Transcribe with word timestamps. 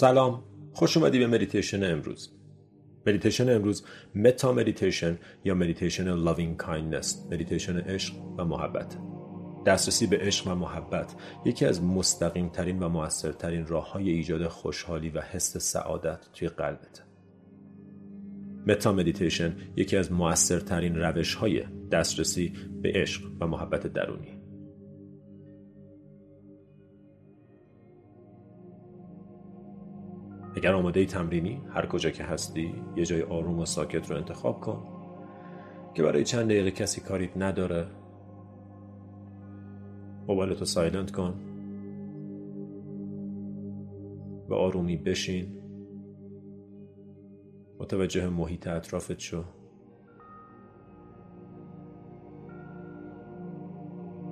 سلام. 0.00 0.42
خوش 0.72 0.96
اومدی 0.96 1.18
به 1.18 1.26
مدیتیشن 1.26 1.92
امروز. 1.92 2.30
مدیتیشن 3.06 3.54
امروز 3.56 3.84
متا 4.14 4.52
مدیتیشن 4.52 5.18
یا 5.44 5.54
مدیتیشن 5.54 6.14
loving 6.14 6.56
kindness 6.56 7.26
مدیتیشن 7.30 7.76
عشق 7.78 8.14
و 8.38 8.44
محبت. 8.44 8.96
دسترسی 9.66 10.06
به 10.06 10.18
عشق 10.18 10.46
و 10.46 10.54
محبت 10.54 11.14
یکی 11.44 11.66
از 11.66 11.82
مستقیم 11.82 12.48
ترین 12.48 12.78
و 12.78 12.88
موثرترین 12.88 13.66
راه 13.66 13.92
های 13.92 14.10
ایجاد 14.10 14.48
خوشحالی 14.48 15.10
و 15.10 15.20
حس 15.20 15.56
سعادت 15.56 16.28
توی 16.32 16.48
قلبت. 16.48 17.02
متا 18.66 18.92
مدیتیشن 18.92 19.56
یکی 19.76 19.96
از 19.96 20.12
موثرترین 20.12 20.96
روش 20.96 21.34
های 21.34 21.64
دسترسی 21.92 22.52
به 22.82 22.92
عشق 22.94 23.22
و 23.40 23.46
محبت 23.46 23.86
درونی. 23.86 24.39
اگر 30.54 30.74
آماده 30.74 31.06
تمرینی 31.06 31.62
هر 31.70 31.86
کجا 31.86 32.10
که 32.10 32.24
هستی 32.24 32.74
یه 32.96 33.04
جای 33.04 33.22
آروم 33.22 33.58
و 33.58 33.64
ساکت 33.64 34.10
رو 34.10 34.16
انتخاب 34.16 34.60
کن 34.60 34.86
که 35.94 36.02
برای 36.02 36.24
چند 36.24 36.44
دقیقه 36.44 36.70
کسی 36.70 37.00
کاریت 37.00 37.36
نداره. 37.36 37.86
موبایلتو 40.28 40.64
سایلنت 40.64 41.10
کن 41.10 41.34
و 44.48 44.54
آرومی 44.54 44.96
بشین. 44.96 45.56
متوجه 47.78 48.28
محیط 48.28 48.66
اطرافت 48.66 49.18
شو. 49.18 49.44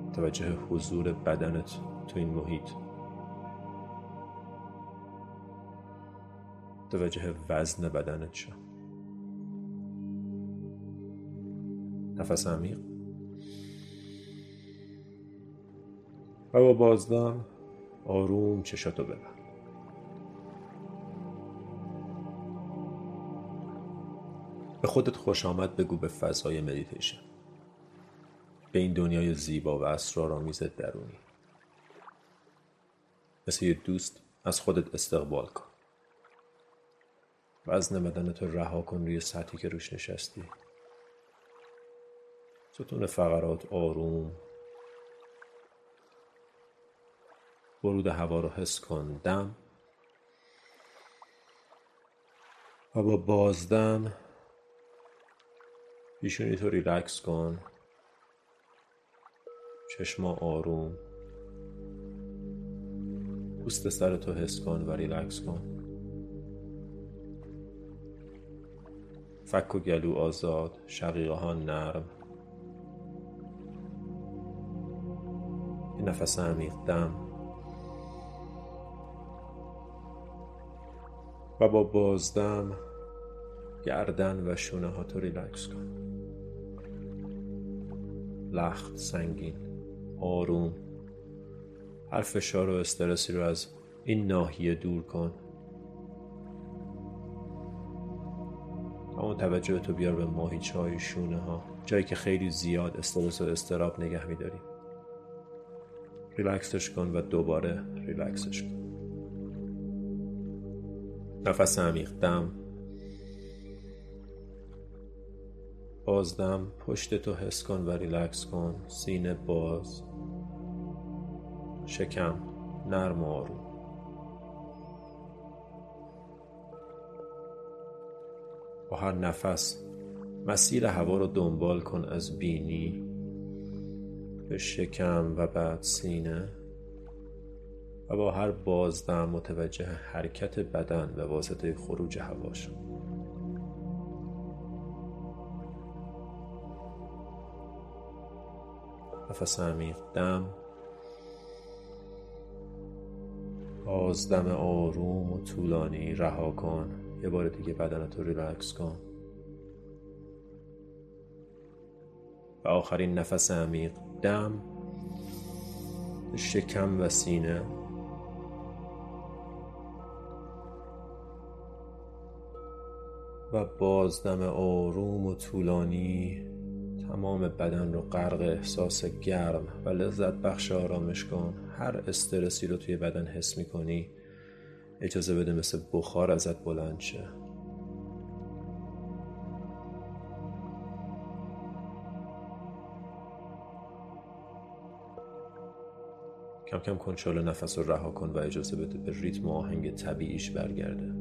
متوجه 0.07 0.55
حضور 0.69 1.13
بدنت 1.13 1.71
تو 2.07 2.19
این 2.19 2.29
محیط. 2.29 2.69
متوجه 6.89 7.35
وزن 7.49 7.89
بدنت 7.89 8.33
شو 8.33 8.51
نفس 12.15 12.47
عمیق. 12.47 12.79
و 16.53 16.59
با 16.59 16.73
بازدم 16.73 17.45
آروم 18.05 18.63
چشاتو 18.63 19.03
ببند 19.03 19.39
به 24.81 24.87
خودت 24.87 25.15
خوش 25.15 25.45
آمد 25.45 25.75
بگو 25.75 25.97
به 25.97 26.07
فضای 26.07 26.61
مدیتیشن. 26.61 27.19
به 28.71 28.79
این 28.79 28.93
دنیای 28.93 29.33
زیبا 29.33 29.79
و 29.79 29.83
اسرارآمیز 29.83 30.63
درونی. 30.63 31.19
مثل 33.47 33.65
یه 33.65 33.73
دوست 33.73 34.21
از 34.43 34.61
خودت 34.61 34.93
استقبال 34.93 35.45
کن. 35.45 35.68
وزن 37.69 38.03
بدنت 38.03 38.43
رو 38.43 38.51
رها 38.51 38.81
کن 38.81 39.05
روی 39.05 39.19
سطحی 39.19 39.57
که 39.57 39.69
روش 39.69 39.93
نشستی. 39.93 40.43
ستون 42.71 43.05
فقرات 43.05 43.73
آروم. 43.73 44.31
ورود 47.83 48.07
هوا 48.07 48.39
رو 48.39 48.49
حس 48.49 48.79
کن. 48.79 49.21
دم. 49.23 49.55
و 52.95 53.01
با 53.01 53.17
بازدم 53.17 54.13
پیشونی 56.21 56.55
تو 56.55 56.69
ریلکس 56.69 57.21
کن. 57.21 57.59
چشما 59.97 60.35
آروم. 60.35 60.97
پوست 63.63 63.89
سر 63.89 64.17
تو 64.17 64.33
حس 64.33 64.59
کن 64.59 64.81
و 64.81 64.91
ریلکس 64.91 65.41
کن. 65.41 65.78
فک 69.51 69.75
و 69.75 69.79
گلو 69.79 70.15
آزاد 70.15 70.71
شقیقه 70.87 71.33
ها 71.33 71.53
نرم. 71.53 72.03
نفس 76.05 76.39
عمیق 76.39 76.73
دم 76.87 77.15
و 81.61 81.67
با 81.67 81.83
بازدم 81.83 82.71
گردن 83.85 84.51
و 84.51 84.55
شونه 84.55 84.87
ها 84.87 85.03
تو 85.03 85.19
ریلکس 85.19 85.67
کن. 85.67 85.87
لخت 88.51 88.97
سنگین 88.97 89.55
آروم. 90.21 90.73
هر 92.11 92.21
فشار 92.21 92.69
و 92.69 92.73
استرسی 92.73 93.33
رو 93.33 93.43
از 93.43 93.67
این 94.03 94.27
ناحیه 94.27 94.75
دور 94.75 95.03
کن. 95.03 95.31
توجه 99.39 99.79
تو 99.79 99.93
بیار 99.93 100.15
به 100.15 100.25
ماهیچه 100.25 100.79
های 100.79 100.99
شونه 100.99 101.37
ها 101.37 101.63
جایی 101.85 102.03
که 102.03 102.15
خیلی 102.15 102.49
زیاد 102.49 102.97
استرس 102.97 103.41
و 103.41 103.43
اضطراب 103.43 103.99
نگه 103.99 104.25
میداریم 104.25 104.61
ریلکسش 106.37 106.89
کن 106.89 107.11
و 107.15 107.21
دوباره 107.21 107.83
ریلکسش 107.95 108.63
کن. 108.63 108.79
نفس 111.45 111.79
عمیق 111.79 112.11
دم 112.11 112.51
بازدم. 116.05 116.71
پشت 116.79 117.15
تو 117.15 117.33
حس 117.33 117.63
کن 117.63 117.85
و 117.85 117.91
ریلکس 117.91 118.45
کن. 118.45 118.75
سینه 118.87 119.33
باز. 119.33 120.03
شکم. 121.85 122.35
نرم 122.89 123.23
و 123.23 123.25
آروم. 123.25 123.68
با 128.89 128.97
هر 128.97 129.11
نفس 129.11 129.83
مسیر 130.45 130.85
هوا 130.85 131.17
رو 131.17 131.27
دنبال 131.27 131.81
کن 131.81 132.05
از 132.05 132.39
بینی. 132.39 133.03
به 134.49 134.57
شکم 134.57 135.35
و 135.37 135.47
بعد 135.47 135.81
سینه 135.81 136.49
و 138.09 138.17
با 138.17 138.31
هر 138.31 138.51
بازدم 138.51 139.29
متوجه 139.29 139.85
حرکت 139.85 140.59
بدن 140.59 141.13
به 141.15 141.25
واسطه 141.25 141.73
خروج 141.73 142.19
هوا 142.19 142.53
شد 142.53 142.75
نفس 149.29 149.59
عمیق 149.59 149.97
دم. 150.15 150.49
بازدم 153.85 154.47
آروم 154.47 155.33
و 155.33 155.43
طولانی 155.43 156.13
رها 156.13 156.51
کن. 156.51 156.98
یه 157.23 157.29
بار 157.29 157.49
دیگه 157.49 157.73
بدنت 157.73 158.17
رو 158.17 158.23
ریلکس 158.23 158.73
کن. 158.73 158.97
و 162.65 162.67
آخرین 162.67 163.13
نفس 163.13 163.51
عمیق 163.51 163.91
دم 164.21 164.51
شکم 166.35 167.01
و 167.01 167.09
سینه. 167.09 167.61
و 173.53 173.65
بازدم 173.79 174.41
آروم 174.41 175.25
و 175.25 175.35
طولانی 175.35 176.45
تمام 177.07 177.41
بدن 177.41 177.93
رو 177.93 178.01
غرق 178.01 178.41
احساس 178.41 179.05
گرم 179.05 179.67
و 179.85 179.89
لذت 179.89 180.33
بخش 180.33 180.71
آرامش 180.71 181.25
کن. 181.25 181.53
هر 181.77 182.03
استرسی 182.07 182.67
رو 182.67 182.77
توی 182.77 182.97
بدن 182.97 183.27
حس 183.27 183.57
می‌کنی 183.57 184.09
اجازه 185.01 185.35
بده 185.35 185.53
مثل 185.53 185.79
بخار 185.93 186.31
ازت 186.31 186.63
بلند 186.63 186.99
شه. 186.99 187.23
کم 196.67 196.79
کم 196.79 196.97
کنترل 196.97 197.43
نفس 197.43 197.77
رو 197.77 197.91
رها 197.91 198.11
کن 198.11 198.29
و 198.29 198.37
اجازه 198.37 198.75
بده 198.75 198.97
به 198.97 199.11
ریتم 199.11 199.47
و 199.47 199.51
آهنگ 199.51 199.95
طبیعیش 199.95 200.51
برگرده. 200.51 201.13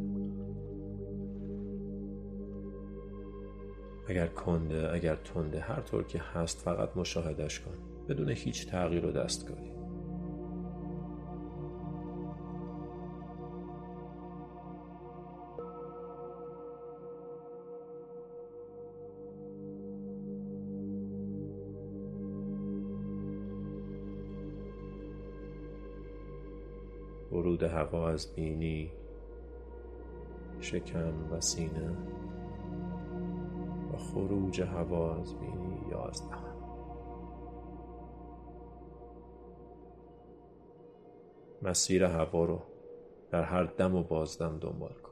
اگر 4.09 4.27
کنده 4.27 4.93
اگر 4.93 5.17
تنده 5.17 5.61
هر 5.61 5.81
طور 5.81 6.05
که 6.05 6.19
هست 6.19 6.61
فقط 6.61 6.97
مشاهدش 6.97 7.61
کن. 7.61 7.75
بدون 8.09 8.29
هیچ 8.31 8.67
تغییر 8.67 9.07
و 9.07 9.11
دستکاری 9.11 9.78
ورود 27.59 27.71
هوا 27.71 28.09
از 28.09 28.35
بینی 28.35 28.93
شکم 30.61 31.33
و 31.33 31.41
سینه 31.41 31.91
و 33.93 33.97
خروج 33.97 34.61
هوا 34.61 35.17
از 35.21 35.35
بینی 35.35 35.81
یا 35.91 36.05
از 36.05 36.23
دهان 36.31 36.57
مسیر 41.63 42.05
هوا 42.05 42.45
رو 42.45 42.63
در 43.31 43.43
هر 43.43 43.65
دم 43.65 43.95
و 43.95 44.03
بازدم 44.03 44.59
دنبال 44.59 44.93
کن. 44.93 45.08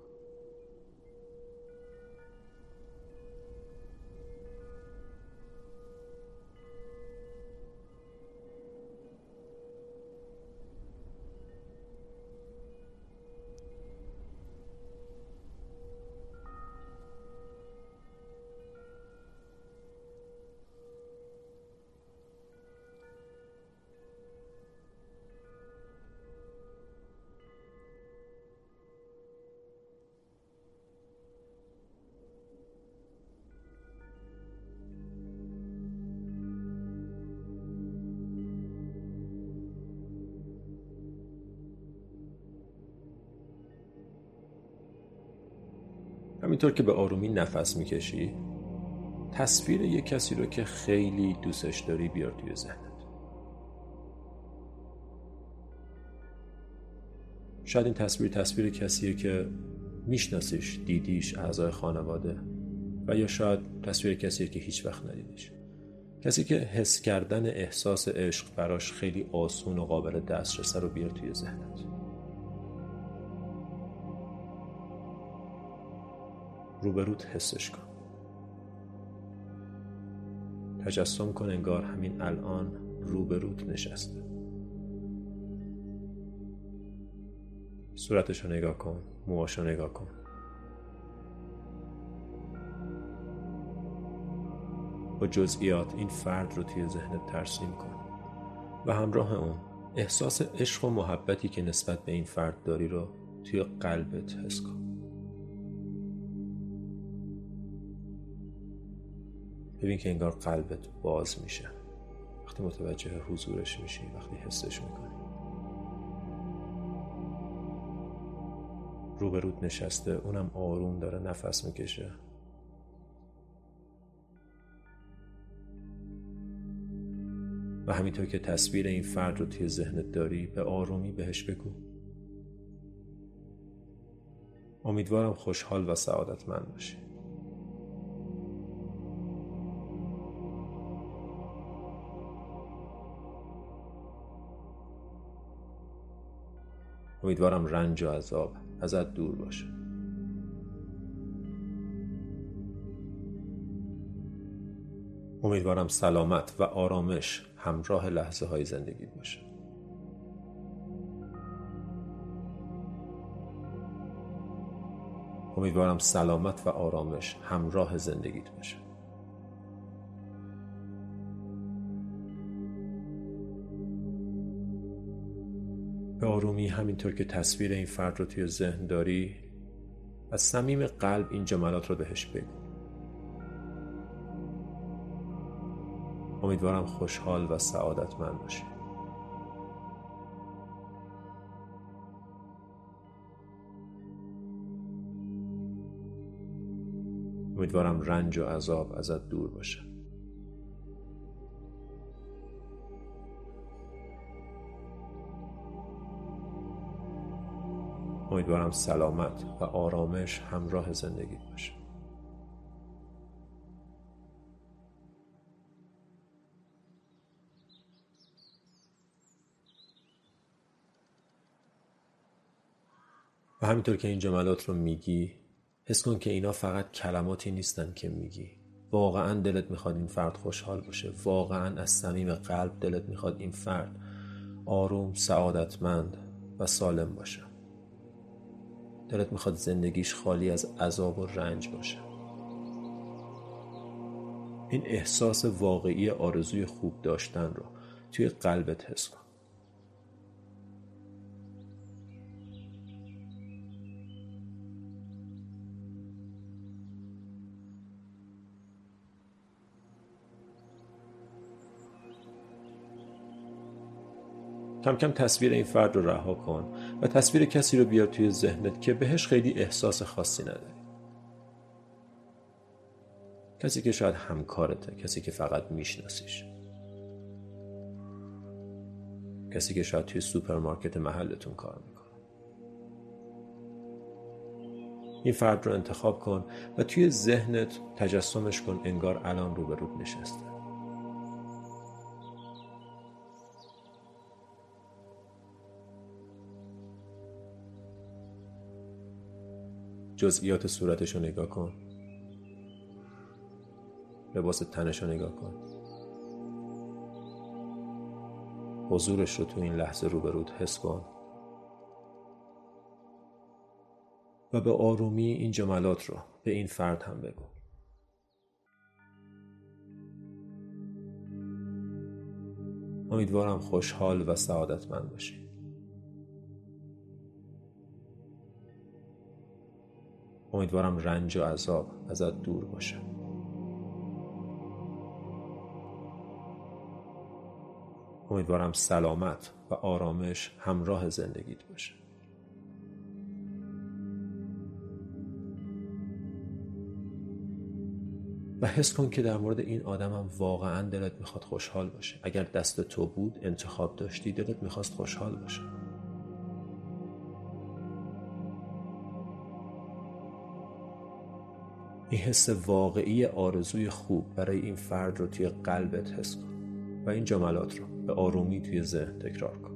همینطور 46.46 46.72
که 46.72 46.82
به 46.82 46.92
آرومی 46.92 47.28
نفس 47.28 47.76
می‌کشی 47.76 48.34
تصویر 49.32 49.80
یک 49.80 50.06
کسی 50.06 50.34
رو 50.34 50.46
که 50.46 50.64
خیلی 50.64 51.36
دوستش 51.42 51.80
داری 51.80 52.08
بیار 52.08 52.34
توی 52.40 52.54
ذهنت. 52.54 52.76
شاید 57.64 57.86
این 57.86 57.94
تصویر 57.94 58.30
تصویر 58.30 58.70
کسیه 58.70 59.14
که 59.14 59.48
میشناسیش 60.06 60.80
دیدیش 60.86 61.38
اعضای 61.38 61.70
خانواده 61.70 62.36
و 63.06 63.16
یا 63.16 63.26
شاید 63.26 63.60
تصویر 63.82 64.14
کسیه 64.14 64.48
که 64.48 64.60
هیچ 64.60 64.86
وقت 64.86 65.06
ندیدیش. 65.06 65.52
کسی 66.22 66.44
که 66.44 66.54
حس 66.54 67.00
کردن 67.00 67.46
احساس 67.46 68.08
عشق 68.08 68.54
براش 68.56 68.92
خیلی 68.92 69.26
آسون 69.32 69.78
و 69.78 69.84
قابل 69.84 70.20
دسترسه 70.20 70.80
رو 70.80 70.88
بیار 70.88 71.10
توی 71.10 71.34
ذهنت. 71.34 71.95
روبروت 76.82 77.26
حسش 77.26 77.70
کن. 77.70 77.82
تجسم 80.84 81.32
کن 81.32 81.50
انگار 81.50 81.82
همین 81.82 82.22
الان 82.22 82.72
روبروت 83.00 83.66
نشسته. 83.66 84.22
صورتش 87.94 88.44
رو 88.44 88.50
نگاه 88.50 88.78
کن 88.78 89.02
موهاش 89.26 89.58
رو 89.58 89.64
نگاه 89.64 89.92
کن. 89.92 90.06
با 95.20 95.26
جزئیات 95.26 95.94
این 95.94 96.08
فرد 96.08 96.54
رو 96.56 96.62
توی 96.62 96.88
ذهنت 96.88 97.26
ترسیم 97.26 97.72
کن 97.72 97.94
و 98.86 98.92
همراه 98.92 99.32
اون 99.32 99.54
احساس 99.96 100.42
عشق 100.42 100.84
و 100.84 100.90
محبتی 100.90 101.48
که 101.48 101.62
نسبت 101.62 102.04
به 102.04 102.12
این 102.12 102.24
فرد 102.24 102.62
داری 102.62 102.88
رو 102.88 103.08
توی 103.44 103.62
قلبت 103.62 104.36
حس 104.36 104.60
کن. 104.60 104.85
ببین 109.86 109.98
که 109.98 110.10
انگار 110.10 110.30
قلبت 110.30 110.88
باز 111.02 111.42
میشه. 111.42 111.68
وقتی 112.46 112.62
متوجه 112.62 113.22
حضورش 113.22 113.80
میشی 113.80 114.02
وقتی 114.14 114.36
حسش 114.36 114.82
می‌کنی. 114.82 115.14
روبرود 119.18 119.64
نشسته 119.64 120.10
اونم 120.10 120.50
آروم 120.54 120.98
داره 120.98 121.18
نفس 121.18 121.64
می‌کشه. 121.64 122.10
و 127.86 127.92
همینطور 127.92 128.26
که 128.26 128.38
تصویر 128.38 128.86
این 128.86 129.02
فرد 129.02 129.40
رو 129.40 129.46
توی 129.46 129.68
ذهنت 129.68 130.10
داری 130.12 130.46
به 130.46 130.62
آرومی 130.62 131.12
بهش 131.12 131.42
بگو. 131.42 131.70
امیدوارم 134.84 135.34
خوشحال 135.34 135.90
و 135.90 135.94
سعادتمند 135.94 136.72
باشی. 136.72 136.96
امیدوارم 147.26 147.66
رنج 147.66 148.02
و 148.02 148.10
عذاب 148.10 148.56
ازت 148.80 149.14
دور 149.14 149.34
باشه. 149.36 149.64
امیدوارم 155.42 155.88
سلامت 155.88 156.54
و 156.58 156.62
آرامش 156.62 157.46
همراه 157.56 158.08
لحظه 158.08 158.46
های 158.46 158.64
زندگی 158.64 159.06
باشه. 159.06 159.38
امیدوارم 165.56 165.98
سلامت 165.98 166.62
و 166.66 166.70
آرامش 166.70 167.36
همراه 167.42 167.98
زندگیت 167.98 168.50
باشه. 168.50 168.85
به 176.20 176.26
آرومی 176.26 176.68
همینطور 176.68 177.14
که 177.14 177.24
تصویر 177.24 177.72
این 177.72 177.86
فرد 177.86 178.20
رو 178.20 178.26
توی 178.26 178.46
ذهن 178.46 178.86
داری 178.86 179.36
از 180.32 180.42
صمیم 180.42 180.86
قلب 180.86 181.26
این 181.30 181.44
جملات 181.44 181.90
رو 181.90 181.96
بهش 181.96 182.26
بگو. 182.26 182.66
امیدوارم 186.42 186.86
خوشحال 186.86 187.52
و 187.52 187.58
سعادتمند 187.58 188.38
باشی. 188.38 188.62
امیدوارم 197.56 198.00
رنج 198.00 198.38
و 198.38 198.44
عذاب 198.44 198.92
ازت 198.92 199.28
دور 199.28 199.50
باشه. 199.50 199.95
امیدوارم 208.30 208.70
سلامت 208.70 209.44
و 209.60 209.64
آرامش 209.64 210.40
همراه 210.40 210.92
زندگی 210.92 211.36
باشه. 211.50 211.72
و 223.62 223.66
همینطور 223.66 223.96
که 223.96 224.08
این 224.08 224.18
جملات 224.18 224.64
رو 224.64 224.74
میگی 224.74 225.32
حس 225.84 226.02
کن 226.02 226.18
که 226.18 226.30
اینا 226.30 226.52
فقط 226.52 226.92
کلماتی 226.92 227.50
نیستن 227.50 227.92
که 227.92 228.08
میگی. 228.08 228.50
واقعا 228.92 229.40
دلت 229.40 229.70
می‌خواد 229.70 229.96
این 229.96 230.06
فرد 230.06 230.36
خوشحال 230.36 230.80
باشه. 230.80 231.12
واقعا 231.24 231.80
از 231.80 231.90
صمیم 231.90 232.34
قلب 232.34 232.80
دلت 232.80 233.08
می‌خواد 233.08 233.40
این 233.40 233.50
فرد 233.50 233.96
آروم 234.66 235.14
سعادتمند 235.14 236.16
و 236.58 236.66
سالم 236.66 237.14
باشه. 237.14 237.45
دلت 239.08 239.32
می‌خواد 239.32 239.54
زندگیش 239.54 240.14
خالی 240.14 240.50
از 240.50 240.64
عذاب 240.80 241.18
و 241.18 241.26
رنج 241.26 241.68
باشه. 241.68 241.98
این 244.70 244.82
احساس 244.86 245.44
واقعی 245.44 246.10
آرزوی 246.10 246.66
خوب 246.66 247.02
داشتن 247.02 247.54
رو 247.54 247.64
توی 248.12 248.28
قلبت 248.28 248.90
حس 248.90 249.08
کن. 249.08 249.25
کم 264.86 264.96
کم 264.96 265.12
تصویر 265.12 265.52
این 265.52 265.64
فرد 265.64 265.96
رو 265.96 266.10
رها 266.10 266.34
کن 266.34 266.72
و 267.02 267.06
تصویر 267.06 267.44
کسی 267.44 267.78
رو 267.78 267.84
بیار 267.84 268.06
توی 268.06 268.30
ذهنت 268.30 268.80
که 268.80 268.94
بهش 268.94 269.26
خیلی 269.26 269.52
احساس 269.52 270.02
خاصی 270.02 270.42
نداری. 270.42 270.74
کسی 273.60 273.82
که 273.82 273.92
شاید 273.92 274.14
همکارته 274.14 274.94
کسی 274.94 275.20
که 275.20 275.30
فقط 275.30 275.70
میشناسیش. 275.70 276.44
کسی 279.54 279.74
که 279.74 279.82
شاید 279.82 280.04
توی 280.04 280.20
سوپرمارکت 280.20 280.96
محلتون 280.96 281.54
کار 281.54 281.82
می‌کنه. 281.86 282.06
این 285.24 285.34
فرد 285.34 285.66
رو 285.66 285.72
انتخاب 285.72 286.18
کن 286.18 286.44
و 286.78 286.82
توی 286.82 287.10
ذهنت 287.10 287.80
تجسمش 287.96 288.62
کن 288.62 288.80
انگار 288.84 289.20
الان 289.24 289.56
روبروت 289.56 290.02
نشسته. 290.02 290.55
جزئیات 300.16 300.66
صورتش 300.66 301.14
رو 301.14 301.20
نگاه 301.20 301.46
کن. 301.46 301.72
لباس 304.34 304.58
تنش 304.58 305.02
رو 305.02 305.08
نگاه 305.08 305.36
کن. 305.36 305.54
حضورش 308.90 309.38
رو 309.38 309.44
تو 309.44 309.60
این 309.60 309.74
لحظه 309.74 310.08
روبرود 310.08 310.50
حس 310.50 310.78
کن. 310.78 311.04
و 314.52 314.60
به 314.60 314.72
آرومی 314.72 315.26
این 315.26 315.50
جملات 315.50 316.04
رو 316.04 316.16
به 316.44 316.50
این 316.50 316.66
فرد 316.66 317.02
هم 317.02 317.20
بگو. 317.20 317.44
امیدوارم 323.10 323.58
خوشحال 323.58 324.28
و 324.28 324.36
سعادتمند 324.36 325.10
باشی. 325.10 325.45
امیدوارم 330.56 330.98
رنج 330.98 331.36
و 331.36 331.42
عذاب 331.42 331.90
ازت 332.08 332.42
دور 332.42 332.64
باشه. 332.64 332.96
امیدوارم 338.30 338.72
سلامت 338.72 339.52
و 339.70 339.74
آرامش 339.74 340.56
همراه 340.58 341.08
زندگیت 341.08 341.64
باشه. 341.64 341.92
و 348.60 348.66
حس 348.66 348.94
کن 348.94 349.10
که 349.10 349.22
در 349.22 349.36
مورد 349.36 349.60
این 349.60 349.82
آدمم 349.82 350.28
واقعا 350.38 350.82
دلت 350.82 351.12
می‌خواد 351.20 351.44
خوشحال 351.44 351.90
باشه 351.90 352.20
اگر 352.22 352.42
دست 352.42 352.80
تو 352.80 353.06
بود 353.06 353.38
انتخاب 353.42 353.96
داشتی 353.96 354.32
دلت 354.32 354.62
می‌خواست 354.62 354.94
خوشحال 354.94 355.36
باشه 355.36 355.60
این 362.10 362.20
حس 362.20 362.48
واقعی 362.48 363.24
آرزوی 363.24 363.90
خوب 363.90 364.34
برای 364.34 364.60
این 364.60 364.74
فرد 364.74 365.20
رو 365.20 365.26
توی 365.26 365.48
قلبت 365.48 366.12
حس 366.12 366.36
کن 366.36 366.48
و 367.06 367.10
این 367.10 367.24
جملات 367.24 367.78
رو 367.78 367.86
به 368.06 368.12
آرومی 368.12 368.60
توی 368.60 368.82
ذهن 368.82 369.18
تکرار 369.18 369.58
کن. 369.58 369.75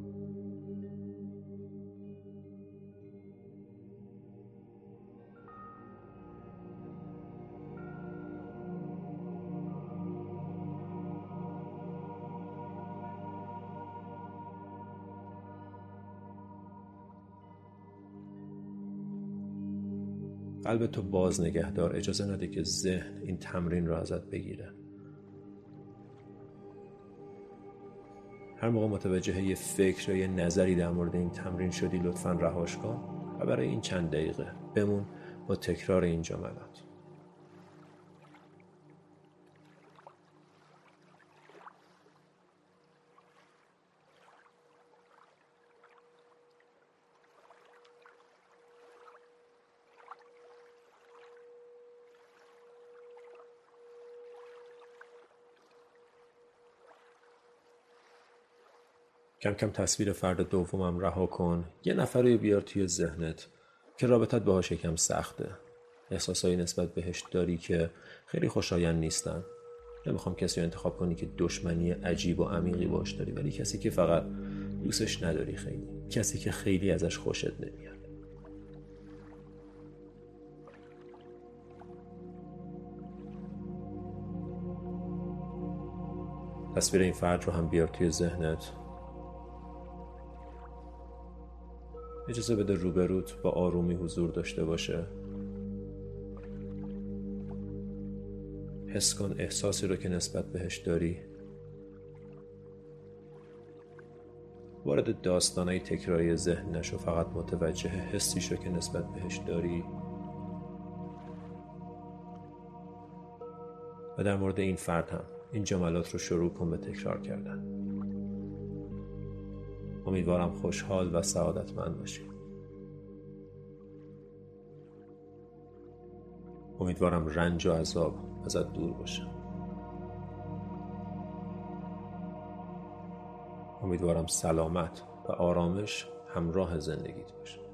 قلب 20.70 20.86
تو 20.86 21.02
باز 21.02 21.40
نگهدار. 21.40 21.96
اجازه 21.96 22.24
نده 22.24 22.46
که 22.46 22.62
ذهن 22.62 23.22
این 23.22 23.38
تمرین 23.38 23.86
رو 23.86 23.94
ازت 23.94 24.30
بگیره. 24.30 24.72
هر 28.56 28.68
موقع 28.68 28.86
متوجه 28.86 29.42
یه 29.42 29.54
فکر 29.54 30.10
یا 30.10 30.16
یه 30.16 30.26
نظری 30.26 30.74
در 30.74 30.90
مورد 30.90 31.14
این 31.14 31.30
تمرین 31.30 31.70
شدی 31.70 31.98
لطفا 31.98 32.32
رهاش 32.32 32.76
کن 32.76 33.00
و 33.40 33.46
برای 33.46 33.68
این 33.68 33.80
چند 33.80 34.10
دقیقه 34.10 34.52
بمون 34.74 35.04
با 35.48 35.56
تکرار 35.56 36.04
این 36.04 36.22
جملات. 36.22 36.89
کم 59.42 59.52
کم 59.54 59.70
تصویر 59.70 60.12
فرد 60.12 60.48
دومم 60.48 60.98
رها 60.98 61.26
کن. 61.26 61.64
یه 61.84 61.94
نفر 61.94 62.22
رو 62.22 62.38
بیار 62.38 62.60
توی 62.60 62.86
ذهنت 62.86 63.46
که 63.96 64.06
رابطت 64.06 64.42
باهاش 64.42 64.72
یکم 64.72 64.96
سخته. 64.96 65.50
احساسایی 66.10 66.56
نسبت 66.56 66.94
بهش 66.94 67.24
داری 67.30 67.56
که 67.56 67.90
خیلی 68.26 68.48
خوشایند 68.48 69.00
نیستن. 69.00 69.44
نمی‌خوام 70.06 70.34
کسی 70.34 70.60
رو 70.60 70.64
انتخاب 70.64 70.96
کنی 70.96 71.14
که 71.14 71.28
دشمنی 71.38 71.90
عجیب 71.90 72.40
و 72.40 72.44
عمیقی 72.44 72.86
باش 72.86 73.12
داری 73.12 73.32
ولی 73.32 73.50
کسی 73.50 73.78
که 73.78 73.90
فقط 73.90 74.24
دوستش 74.84 75.22
نداری 75.22 75.56
خیلی. 75.56 75.88
کسی 76.10 76.38
که 76.38 76.50
خیلی 76.50 76.90
ازش 76.90 77.18
خوشت 77.18 77.60
نمیاد. 77.60 77.96
تصویر 86.76 87.02
این 87.02 87.12
فرد 87.12 87.44
رو 87.44 87.52
هم 87.52 87.68
بیار 87.68 87.88
توی 87.88 88.10
ذهنت. 88.10 88.72
اجازه 92.30 92.56
بده 92.56 92.74
روبروت 92.74 93.42
با 93.42 93.50
آرومی 93.50 93.94
حضور 93.94 94.30
داشته 94.30 94.64
باشه. 94.64 95.06
حس 98.86 99.14
کن 99.14 99.34
احساسی 99.38 99.86
رو 99.86 99.96
که 99.96 100.08
نسبت 100.08 100.44
بهش 100.44 100.78
داری. 100.78 101.18
وارد 104.84 105.20
داستانهای 105.20 105.80
تکراری 105.80 106.36
ذهن 106.36 106.76
نشو 106.76 106.98
فقط 106.98 107.26
متوجه 107.26 107.90
حسیش 107.90 108.52
رو 108.52 108.56
که 108.56 108.70
نسبت 108.70 109.04
بهش 109.14 109.36
داری. 109.36 109.84
و 114.18 114.24
در 114.24 114.36
مورد 114.36 114.60
این 114.60 114.76
فرد 114.76 115.10
هم 115.10 115.24
این 115.52 115.64
جملات 115.64 116.10
رو 116.10 116.18
شروع 116.18 116.50
کن 116.50 116.70
به 116.70 116.76
تکرار 116.76 117.20
کردن. 117.20 117.79
امیدوارم 120.10 120.50
خوشحال 120.50 121.14
و 121.14 121.22
سعادتمند 121.22 121.98
باشی. 121.98 122.22
امیدوارم 126.80 127.26
رنج 127.26 127.66
و 127.66 127.72
عذاب 127.72 128.14
ازت 128.44 128.72
دور 128.72 128.92
باشه. 128.92 129.26
امیدوارم 133.82 134.26
سلامت 134.26 135.02
و 135.28 135.32
آرامش 135.32 136.08
همراه 136.34 136.78
زندگیت 136.78 137.32
باشه. 137.32 137.69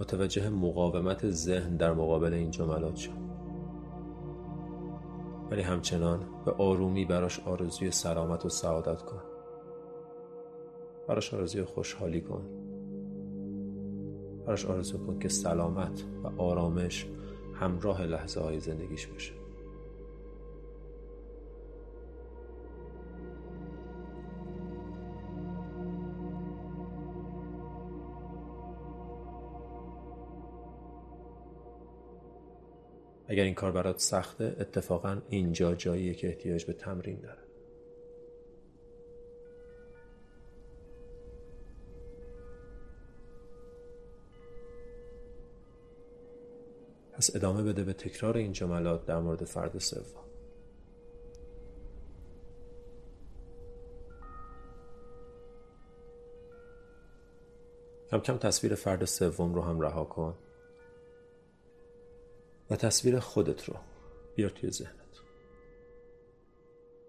متوجه 0.00 0.48
مقاومت 0.48 1.30
ذهن 1.30 1.76
در 1.76 1.92
مقابل 1.92 2.34
این 2.34 2.50
جملات 2.50 2.96
شد. 2.96 3.26
ولی 5.50 5.62
همچنان 5.62 6.20
به 6.44 6.52
آرومی 6.52 7.04
براش 7.04 7.40
آرزوی 7.40 7.90
سلامت 7.90 8.44
و 8.44 8.48
سعادت 8.48 9.02
کن. 9.02 9.22
براش 11.08 11.34
آرزوی 11.34 11.64
خوشحالی 11.64 12.20
کن. 12.20 12.44
براش 14.46 14.66
آرزو 14.66 15.06
کن 15.06 15.18
که 15.18 15.28
سلامت 15.28 16.04
و 16.24 16.42
آرامش 16.42 17.06
همراه 17.54 18.02
لحظه 18.02 18.40
های 18.40 18.60
زندگیش 18.60 19.06
باشه. 19.06 19.45
اگر 33.28 33.44
این 33.44 33.54
کار 33.54 33.72
برات 33.72 33.98
سخته 33.98 34.56
اتفاقا 34.60 35.22
اینجا 35.28 35.74
جاییه 35.74 36.14
که 36.14 36.28
احتیاج 36.28 36.64
به 36.64 36.72
تمرین 36.72 37.20
داره. 37.20 37.42
پس 47.12 47.36
ادامه 47.36 47.62
بده 47.62 47.84
به 47.84 47.92
تکرار 47.92 48.36
این 48.36 48.52
جملات 48.52 49.06
در 49.06 49.18
مورد 49.18 49.44
فرد 49.44 49.78
سوم. 49.78 50.22
کم 58.10 58.18
کم 58.18 58.36
تصویر 58.36 58.74
فرد 58.74 59.04
سوم 59.04 59.54
رو 59.54 59.62
هم 59.62 59.80
رها 59.80 60.04
کن. 60.04 60.34
و 62.70 62.76
تصویر 62.76 63.18
خودت 63.18 63.64
رو 63.64 63.74
بیار 64.34 64.50
توی 64.50 64.70
ذهنت. 64.70 64.96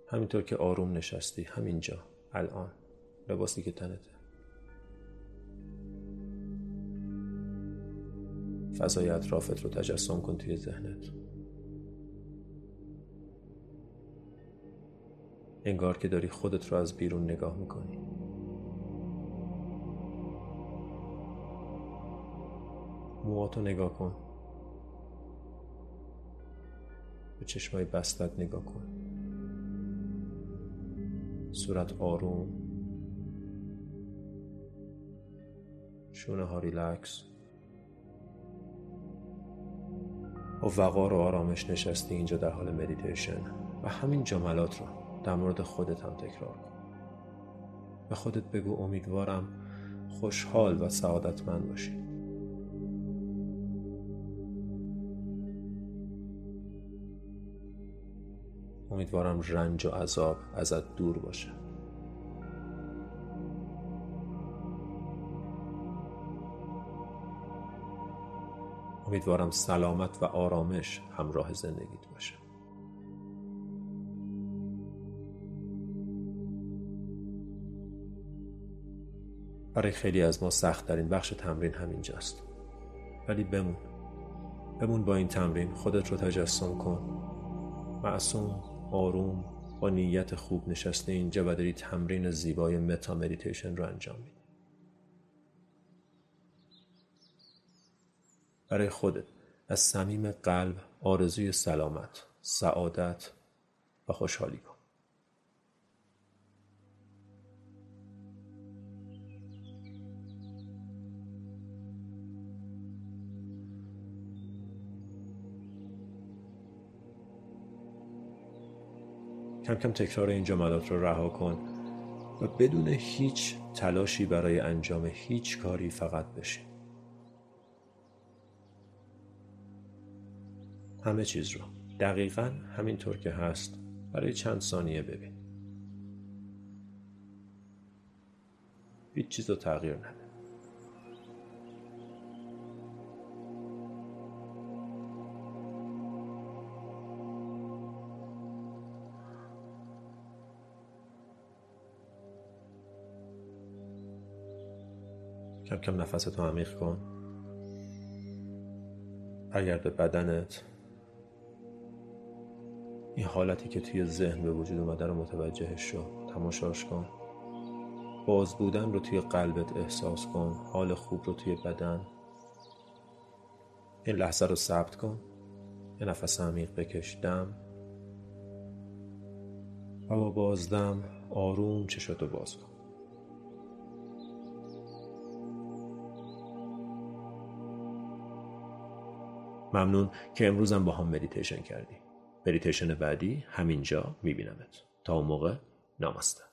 همینطور 0.07 0.41
که 0.41 0.55
آروم 0.55 0.91
نشستی 0.91 1.43
همینجا 1.43 2.03
الان 2.33 2.71
لباسی 3.29 3.63
که 3.63 3.71
تنته. 3.71 4.11
فضای 8.77 9.09
اطرافت 9.09 9.63
رو 9.63 9.69
تجسم 9.69 10.21
کن 10.21 10.37
توی 10.37 10.57
ذهنت. 10.57 11.05
انگار 15.65 15.97
که 15.97 16.07
داری 16.07 16.27
خودت 16.27 16.71
رو 16.71 16.77
از 16.77 16.97
بیرون 16.97 17.23
نگاه 17.23 17.57
می‌کنی. 17.57 17.97
موهاتو 23.25 23.61
نگاه 23.61 23.97
کن. 23.97 24.26
به 27.39 27.45
چشمای 27.45 27.85
بستت 27.85 28.39
نگاه 28.39 28.65
کن. 28.65 28.83
صورت 31.51 32.01
آروم. 32.01 32.47
شونه 36.11 36.43
ها 36.43 36.59
ریلکس. 36.59 37.23
با 40.61 40.71
وقار 40.77 41.13
و 41.13 41.17
آرامش 41.17 41.69
نشستی 41.69 42.15
اینجا 42.15 42.37
در 42.37 42.49
حال 42.49 42.71
مدیتیشن 42.71 43.41
و 43.83 43.89
همین 43.89 44.23
جملات 44.23 44.79
رو 44.79 44.85
در 45.23 45.35
مورد 45.35 45.61
خودت 45.61 46.01
هم 46.01 46.13
تکرار 46.13 46.57
کن. 46.57 46.71
به 48.09 48.15
خودت 48.15 48.43
بگو 48.43 48.83
امیدوارم 48.83 49.47
خوشحال 50.07 50.81
و 50.81 50.89
سعادتمند 50.89 51.69
باشی. 51.69 52.06
امیدوارم 58.91 59.41
رنج 59.47 59.85
و 59.85 59.89
عذاب 59.89 60.37
ازت 60.53 60.95
دور 60.95 61.17
باشه. 61.17 61.51
امیدوارم 69.07 69.51
سلامت 69.51 70.23
و 70.23 70.25
آرامش 70.25 71.01
همراه 71.17 71.53
زندگیت 71.53 72.07
باشه. 72.13 72.35
برای 79.73 79.91
خیلی 79.91 80.21
از 80.21 80.43
ما 80.43 80.49
سخت 80.49 80.87
ترین 80.87 81.09
بخش 81.09 81.29
تمرین 81.29 81.73
همینجاست. 81.73 82.43
ولی 83.27 83.43
بمون. 83.43 83.77
بمون 84.79 85.05
با 85.05 85.15
این 85.15 85.27
تمرین 85.27 85.73
خودت 85.73 86.11
رو 86.11 86.17
تجسم 86.17 86.77
کن. 86.77 86.99
معصوم 88.03 88.66
آروم 88.91 89.45
با 89.79 89.89
نیت 89.89 90.35
خوب 90.35 90.69
نشسته 90.69 91.11
اینجا 91.11 91.43
و 91.43 91.55
داری 91.55 91.73
تمرین 91.73 92.31
زیبای 92.31 92.77
متا 92.77 93.15
مدیتیشن 93.15 93.75
رو 93.75 93.85
انجام 93.85 94.15
میدی. 94.19 94.37
برای 98.69 98.89
خودت 98.89 99.27
از 99.67 99.79
صمیم 99.79 100.31
قلب 100.31 100.75
آرزوی 101.01 101.51
سلامت 101.51 102.25
سعادت 102.41 103.31
و 104.09 104.13
خوشحالی 104.13 104.57
کن. 104.57 104.76
کم 119.67 119.75
کم 119.75 119.91
تکرار 119.91 120.29
این 120.29 120.43
جملات 120.43 120.91
رو 120.91 121.05
رها 121.05 121.29
کن 121.29 121.57
و 122.41 122.47
بدون 122.47 122.87
هیچ 122.87 123.55
تلاشی 123.75 124.25
برای 124.25 124.59
انجام 124.59 125.05
هیچ 125.13 125.59
کاری 125.59 125.89
فقط 125.89 126.25
بشین. 126.25 126.65
همه 131.03 131.25
چیز 131.25 131.51
رو. 131.51 131.61
دقیقا 131.99 132.51
همینطور 132.77 133.17
که 133.17 133.31
هست. 133.31 133.79
برای 134.13 134.33
چند 134.33 134.61
ثانیه 134.61 135.01
ببین. 135.01 135.33
هیچ 139.13 139.27
چیز 139.27 139.49
رو 139.49 139.55
تغییر 139.55 139.95
نده. 139.95 140.26
کم 155.77 155.91
کم 155.91 156.01
نفستو 156.01 156.43
عمیق 156.43 156.79
کن. 156.79 156.97
برگرد 159.51 159.83
به 159.83 159.89
بدنت 159.89 160.63
این 163.15 163.25
حالتی 163.25 163.69
که 163.69 163.79
توی 163.81 164.05
ذهن 164.05 164.41
به 164.41 164.51
وجود 164.51 164.79
اومده 164.79 165.05
رو 165.05 165.13
متوجهش 165.13 165.81
شو 165.81 166.27
تماشاش 166.33 166.85
کن. 166.85 167.05
باز 168.27 168.55
بودن 168.55 168.93
رو 168.93 168.99
توی 168.99 169.21
قلبت 169.21 169.77
احساس 169.77 170.27
کن 170.27 170.53
حال 170.73 170.93
خوب 170.93 171.23
رو 171.23 171.33
توی 171.33 171.55
بدن. 171.65 172.01
این 174.03 174.15
لحظه 174.15 174.45
رو 174.45 174.55
ثبت 174.55 174.95
کن. 174.95 175.19
یه 175.99 176.07
نفس 176.07 176.41
عمیق 176.41 176.75
بکش 176.75 177.17
دم. 177.23 177.53
و 180.09 180.15
با 180.15 180.29
بازدم 180.29 181.03
آروم 181.29 181.87
چشاتو 181.87 182.27
باز 182.27 182.57
کن. 182.57 182.76
ممنون 189.73 190.09
که 190.35 190.47
امروزم 190.47 190.85
با 190.85 190.91
هم 190.91 191.07
مدیتیشن 191.07 191.61
کردی. 191.61 191.95
مدیتیشن 192.47 192.93
بعدی 192.93 193.45
همینجا 193.49 194.15
میبینمت. 194.23 194.83
تا 195.03 195.13
اون 195.13 195.27
موقع 195.27 195.55
ناماسته 195.99 196.46